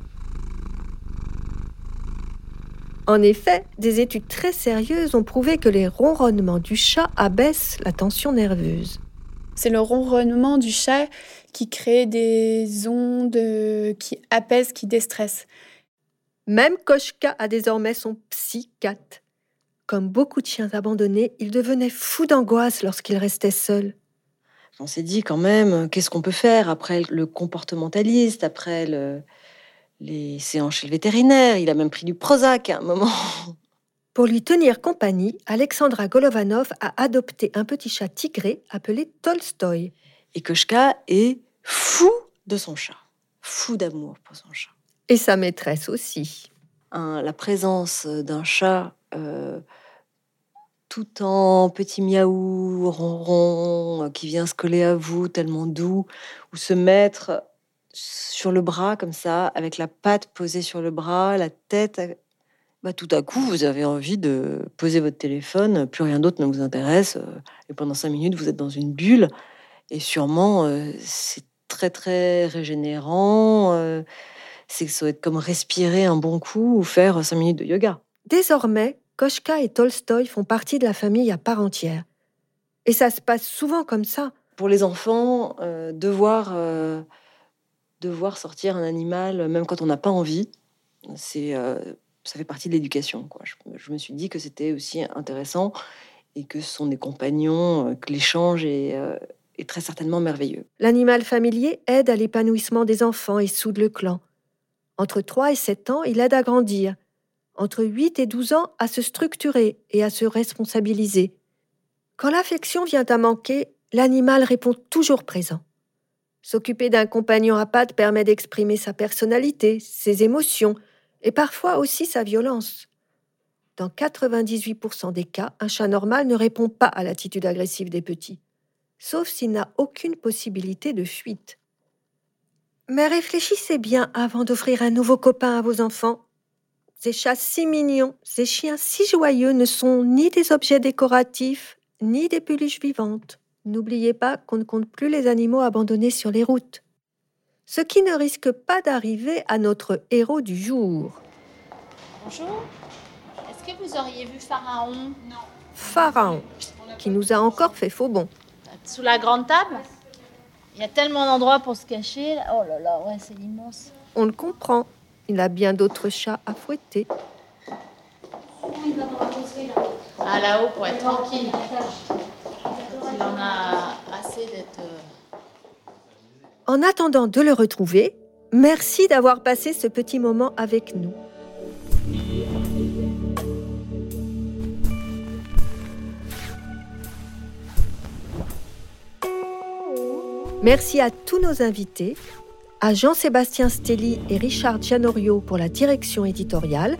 En 3.07 3.21
effet, 3.21 3.65
des 3.77 3.99
études 3.99 4.27
très 4.27 4.51
sérieuses 4.51 5.15
ont 5.15 5.23
prouvé 5.23 5.57
que 5.57 5.69
les 5.69 5.87
ronronnements 5.87 6.59
du 6.59 6.75
chat 6.75 7.09
abaissent 7.15 7.77
la 7.83 7.91
tension 7.91 8.31
nerveuse. 8.31 8.99
C'est 9.55 9.69
le 9.69 9.79
ronronnement 9.79 10.57
du 10.57 10.71
chat 10.71 11.07
qui 11.53 11.69
crée 11.69 12.05
des 12.05 12.87
ondes 12.87 13.37
qui 13.99 14.19
apaisent, 14.29 14.73
qui 14.73 14.87
déstressent. 14.87 15.47
Même 16.47 16.75
Koshka 16.85 17.35
a 17.39 17.47
désormais 17.47 17.93
son 17.93 18.17
psychiatre. 18.29 19.22
Comme 19.93 20.09
beaucoup 20.09 20.41
de 20.41 20.47
chiens 20.47 20.71
abandonnés, 20.73 21.35
il 21.37 21.51
devenait 21.51 21.91
fou 21.91 22.25
d'angoisse 22.25 22.81
lorsqu'il 22.81 23.15
restait 23.15 23.51
seul. 23.51 23.93
On 24.79 24.87
s'est 24.87 25.03
dit 25.03 25.21
quand 25.21 25.37
même, 25.37 25.87
qu'est-ce 25.87 26.09
qu'on 26.09 26.23
peut 26.23 26.31
faire 26.31 26.67
après 26.67 27.03
le 27.11 27.27
comportementaliste, 27.27 28.43
après 28.43 28.87
les 29.99 30.39
séances 30.39 30.77
chez 30.77 30.87
le 30.87 30.91
vétérinaire? 30.93 31.57
Il 31.57 31.69
a 31.69 31.75
même 31.75 31.91
pris 31.91 32.05
du 32.05 32.15
Prozac 32.15 32.71
à 32.71 32.79
un 32.79 32.81
moment. 32.81 33.11
Pour 34.15 34.25
lui 34.25 34.41
tenir 34.41 34.81
compagnie, 34.81 35.37
Alexandra 35.45 36.07
Golovanov 36.07 36.73
a 36.81 36.99
adopté 36.99 37.51
un 37.53 37.63
petit 37.63 37.89
chat 37.89 38.07
tigré 38.07 38.63
appelé 38.71 39.11
Tolstoy. 39.21 39.93
Et 40.33 40.41
Koshka 40.41 40.97
est 41.07 41.37
fou 41.61 42.09
de 42.47 42.57
son 42.57 42.75
chat, 42.75 42.97
fou 43.41 43.77
d'amour 43.77 44.17
pour 44.23 44.35
son 44.35 44.51
chat. 44.53 44.71
Et 45.07 45.17
sa 45.17 45.37
maîtresse 45.37 45.87
aussi. 45.87 46.49
la 46.91 47.33
présence 47.33 48.07
d'un 48.07 48.43
chat 48.43 48.95
euh, 49.13 49.59
tout 50.93 51.23
en 51.23 51.71
petit 51.71 52.03
miaou, 52.03 52.91
ronron, 52.91 54.03
euh, 54.03 54.09
qui 54.11 54.27
vient 54.27 54.45
se 54.45 54.53
coller 54.53 54.83
à 54.83 54.95
vous, 54.95 55.27
tellement 55.27 55.65
doux, 55.65 56.05
ou 56.53 56.55
se 56.55 56.75
mettre 56.75 57.43
sur 57.93 58.51
le 58.51 58.61
bras 58.61 58.95
comme 58.95 59.11
ça, 59.11 59.47
avec 59.47 59.79
la 59.79 59.87
patte 59.87 60.27
posée 60.27 60.61
sur 60.61 60.81
le 60.81 60.91
bras, 60.91 61.35
la 61.35 61.49
tête. 61.49 61.99
Bah, 62.83 62.93
tout 62.93 63.07
à 63.09 63.23
coup, 63.23 63.39
vous 63.39 63.63
avez 63.63 63.85
envie 63.85 64.19
de 64.19 64.59
poser 64.77 64.99
votre 64.99 65.17
téléphone, 65.17 65.87
plus 65.87 66.03
rien 66.03 66.19
d'autre 66.19 66.39
ne 66.39 66.45
vous 66.45 66.61
intéresse, 66.61 67.15
euh, 67.15 67.39
et 67.69 67.73
pendant 67.73 67.95
cinq 67.95 68.09
minutes, 68.09 68.35
vous 68.35 68.47
êtes 68.47 68.55
dans 68.55 68.69
une 68.69 68.93
bulle, 68.93 69.29
et 69.89 69.99
sûrement, 69.99 70.71
c'est 70.99 71.45
très 71.67 71.89
très 71.89 72.45
régénérant 72.45 74.03
c'est 74.67 74.85
que 74.85 74.91
ça 74.91 75.05
va 75.05 75.09
être 75.09 75.21
comme 75.21 75.37
respirer 75.37 76.05
un 76.05 76.15
bon 76.15 76.39
coup 76.39 76.77
ou 76.77 76.83
faire 76.83 77.23
cinq 77.23 77.35
minutes 77.35 77.59
de 77.59 77.65
yoga. 77.65 77.99
Désormais, 78.27 78.97
Koshka 79.17 79.61
et 79.61 79.69
Tolstoï 79.69 80.25
font 80.25 80.43
partie 80.43 80.79
de 80.79 80.85
la 80.85 80.93
famille 80.93 81.31
à 81.31 81.37
part 81.37 81.59
entière. 81.59 82.03
Et 82.85 82.93
ça 82.93 83.09
se 83.09 83.21
passe 83.21 83.43
souvent 83.43 83.83
comme 83.83 84.05
ça. 84.05 84.33
Pour 84.55 84.69
les 84.69 84.83
enfants, 84.83 85.55
euh, 85.61 85.91
devoir, 85.93 86.51
euh, 86.53 87.01
devoir 88.01 88.37
sortir 88.37 88.75
un 88.75 88.83
animal, 88.83 89.47
même 89.47 89.65
quand 89.65 89.81
on 89.81 89.85
n'a 89.85 89.97
pas 89.97 90.09
envie, 90.09 90.49
c'est, 91.15 91.55
euh, 91.55 91.79
ça 92.23 92.37
fait 92.37 92.43
partie 92.43 92.69
de 92.69 92.73
l'éducation. 92.73 93.23
Quoi. 93.23 93.41
Je, 93.43 93.55
je 93.75 93.91
me 93.91 93.97
suis 93.97 94.13
dit 94.13 94.29
que 94.29 94.39
c'était 94.39 94.73
aussi 94.73 95.03
intéressant 95.15 95.73
et 96.35 96.43
que 96.45 96.59
ce 96.59 96.69
sont 96.69 96.87
des 96.87 96.97
compagnons, 96.97 97.95
que 97.95 98.11
l'échange 98.11 98.65
est, 98.65 98.95
est 99.57 99.69
très 99.69 99.81
certainement 99.81 100.19
merveilleux. 100.19 100.65
L'animal 100.79 101.21
familier 101.21 101.79
aide 101.85 102.09
à 102.09 102.15
l'épanouissement 102.15 102.85
des 102.85 103.03
enfants 103.03 103.37
et 103.37 103.47
soude 103.47 103.77
le 103.77 103.89
clan. 103.89 104.19
Entre 104.97 105.21
3 105.21 105.51
et 105.51 105.55
7 105.55 105.89
ans, 105.91 106.03
il 106.03 106.19
aide 106.19 106.33
à 106.33 106.41
grandir. 106.41 106.95
Entre 107.55 107.83
8 107.83 108.19
et 108.19 108.25
12 108.25 108.53
ans, 108.53 108.73
à 108.79 108.87
se 108.87 109.01
structurer 109.01 109.77
et 109.91 110.03
à 110.03 110.09
se 110.09 110.25
responsabiliser. 110.25 111.35
Quand 112.17 112.31
l'affection 112.31 112.83
vient 112.83 113.05
à 113.05 113.17
manquer, 113.17 113.67
l'animal 113.91 114.43
répond 114.43 114.73
toujours 114.89 115.23
présent. 115.23 115.61
S'occuper 116.41 116.89
d'un 116.89 117.05
compagnon 117.05 117.55
à 117.55 117.65
pattes 117.65 117.93
permet 117.93 118.23
d'exprimer 118.23 118.75
sa 118.75 118.93
personnalité, 118.93 119.79
ses 119.79 120.23
émotions 120.23 120.75
et 121.21 121.31
parfois 121.31 121.77
aussi 121.77 122.05
sa 122.05 122.23
violence. 122.23 122.87
Dans 123.77 123.87
98% 123.87 125.13
des 125.13 125.23
cas, 125.23 125.53
un 125.59 125.67
chat 125.67 125.87
normal 125.87 126.27
ne 126.27 126.35
répond 126.35 126.69
pas 126.69 126.87
à 126.87 127.03
l'attitude 127.03 127.45
agressive 127.45 127.89
des 127.89 128.01
petits, 128.01 128.39
sauf 128.99 129.27
s'il 129.27 129.51
n'a 129.51 129.73
aucune 129.77 130.15
possibilité 130.15 130.93
de 130.93 131.03
fuite. 131.03 131.57
Mais 132.89 133.07
réfléchissez 133.07 133.77
bien 133.77 134.11
avant 134.13 134.43
d'offrir 134.43 134.81
un 134.81 134.89
nouveau 134.89 135.17
copain 135.17 135.57
à 135.57 135.61
vos 135.61 135.81
enfants. 135.81 136.22
Ces 137.03 137.11
chats 137.11 137.35
si 137.35 137.65
mignons, 137.65 138.15
ces 138.23 138.45
chiens 138.45 138.77
si 138.77 139.05
joyeux 139.05 139.51
ne 139.51 139.65
sont 139.65 140.05
ni 140.05 140.29
des 140.29 140.53
objets 140.53 140.79
décoratifs, 140.79 141.77
ni 142.01 142.29
des 142.29 142.39
peluches 142.39 142.79
vivantes. 142.79 143.39
N'oubliez 143.65 144.13
pas 144.13 144.37
qu'on 144.37 144.55
ne 144.55 144.63
compte 144.63 144.89
plus 144.89 145.09
les 145.09 145.27
animaux 145.27 145.59
abandonnés 145.59 146.11
sur 146.11 146.31
les 146.31 146.45
routes. 146.45 146.81
Ce 147.65 147.81
qui 147.81 148.03
ne 148.03 148.17
risque 148.17 148.49
pas 148.53 148.81
d'arriver 148.81 149.43
à 149.49 149.57
notre 149.57 150.01
héros 150.11 150.39
du 150.39 150.55
jour. 150.55 151.11
Bonjour. 152.23 152.63
Est-ce 153.49 153.73
que 153.73 153.83
vous 153.83 153.97
auriez 153.97 154.23
vu 154.23 154.39
Pharaon? 154.39 155.11
Pharaon, 155.73 156.41
qui 156.99 157.09
nous 157.09 157.33
a 157.33 157.37
encore 157.37 157.75
fait 157.75 157.89
faux 157.89 158.07
bon. 158.07 158.29
Sous 158.85 159.01
la 159.01 159.17
grande 159.17 159.45
table? 159.45 159.75
Il 160.75 160.79
y 160.79 160.85
a 160.85 160.87
tellement 160.87 161.25
d'endroits 161.25 161.59
pour 161.59 161.75
se 161.75 161.85
cacher. 161.85 162.37
Oh 162.53 162.63
là 162.65 162.79
là, 162.79 163.01
ouais, 163.05 163.17
c'est 163.19 163.33
immense. 163.33 163.91
On 164.15 164.23
le 164.23 164.31
comprend. 164.31 164.87
Il 165.29 165.39
a 165.39 165.47
bien 165.49 165.73
d'autres 165.73 166.09
chats 166.09 166.39
à 166.45 166.53
fouetter. 166.53 167.07
Ah 170.19 170.39
là-haut 170.39 170.69
pour 170.75 170.85
être 170.87 170.99
tranquille. 170.99 171.47
Il 173.15 173.21
en 173.21 173.35
a 173.37 173.97
assez 174.19 174.45
d'être. 174.45 174.79
euh, 174.79 175.37
En 176.67 176.81
attendant 176.81 177.27
de 177.27 177.41
le 177.41 177.53
retrouver, 177.53 178.15
merci 178.51 179.07
d'avoir 179.07 179.41
passé 179.43 179.73
ce 179.73 179.87
petit 179.87 180.19
moment 180.19 180.53
avec 180.57 180.95
nous. 180.95 181.13
Merci 190.61 191.01
à 191.01 191.11
tous 191.11 191.39
nos 191.39 191.61
invités, 191.61 192.15
à 192.83 192.93
Jean-Sébastien 192.93 193.69
Stelli 193.69 194.19
et 194.29 194.37
Richard 194.37 194.81
Gianorio 194.81 195.39
pour 195.39 195.57
la 195.57 195.69
direction 195.69 196.25
éditoriale, 196.25 196.97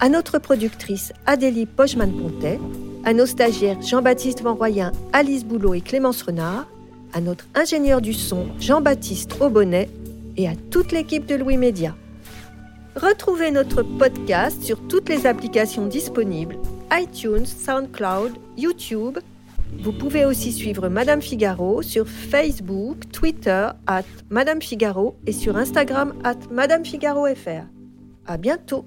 à 0.00 0.08
notre 0.08 0.38
productrice 0.38 1.12
Adélie 1.26 1.66
Pojman-Pontet, 1.66 2.58
à 3.04 3.12
nos 3.12 3.26
stagiaires 3.26 3.82
Jean-Baptiste 3.82 4.40
Van 4.40 4.54
Royen, 4.54 4.92
Alice 5.12 5.44
Boulot 5.44 5.74
et 5.74 5.82
Clémence 5.82 6.22
Renard, 6.22 6.66
à 7.12 7.20
notre 7.20 7.44
ingénieur 7.54 8.00
du 8.00 8.14
son 8.14 8.46
Jean-Baptiste 8.60 9.32
Aubonnet 9.38 9.90
et 10.38 10.48
à 10.48 10.52
toute 10.70 10.90
l'équipe 10.90 11.26
de 11.26 11.34
Louis 11.34 11.58
Média. 11.58 11.94
Retrouvez 12.94 13.50
notre 13.50 13.82
podcast 13.82 14.62
sur 14.62 14.80
toutes 14.88 15.10
les 15.10 15.26
applications 15.26 15.84
disponibles 15.84 16.56
iTunes, 16.90 17.44
SoundCloud, 17.44 18.32
YouTube. 18.56 19.18
Vous 19.78 19.92
pouvez 19.92 20.24
aussi 20.24 20.52
suivre 20.52 20.88
Madame 20.88 21.22
Figaro 21.22 21.82
sur 21.82 22.08
Facebook, 22.08 23.10
Twitter, 23.12 23.68
at 23.86 24.02
Madame 24.30 24.62
Figaro 24.62 25.16
et 25.26 25.32
sur 25.32 25.56
Instagram, 25.56 26.14
at 26.24 26.38
Madame 26.50 26.84
Figaro 26.84 27.26
FR. 27.26 27.66
À 28.26 28.36
bientôt! 28.36 28.86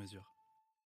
mesure. 0.01 0.40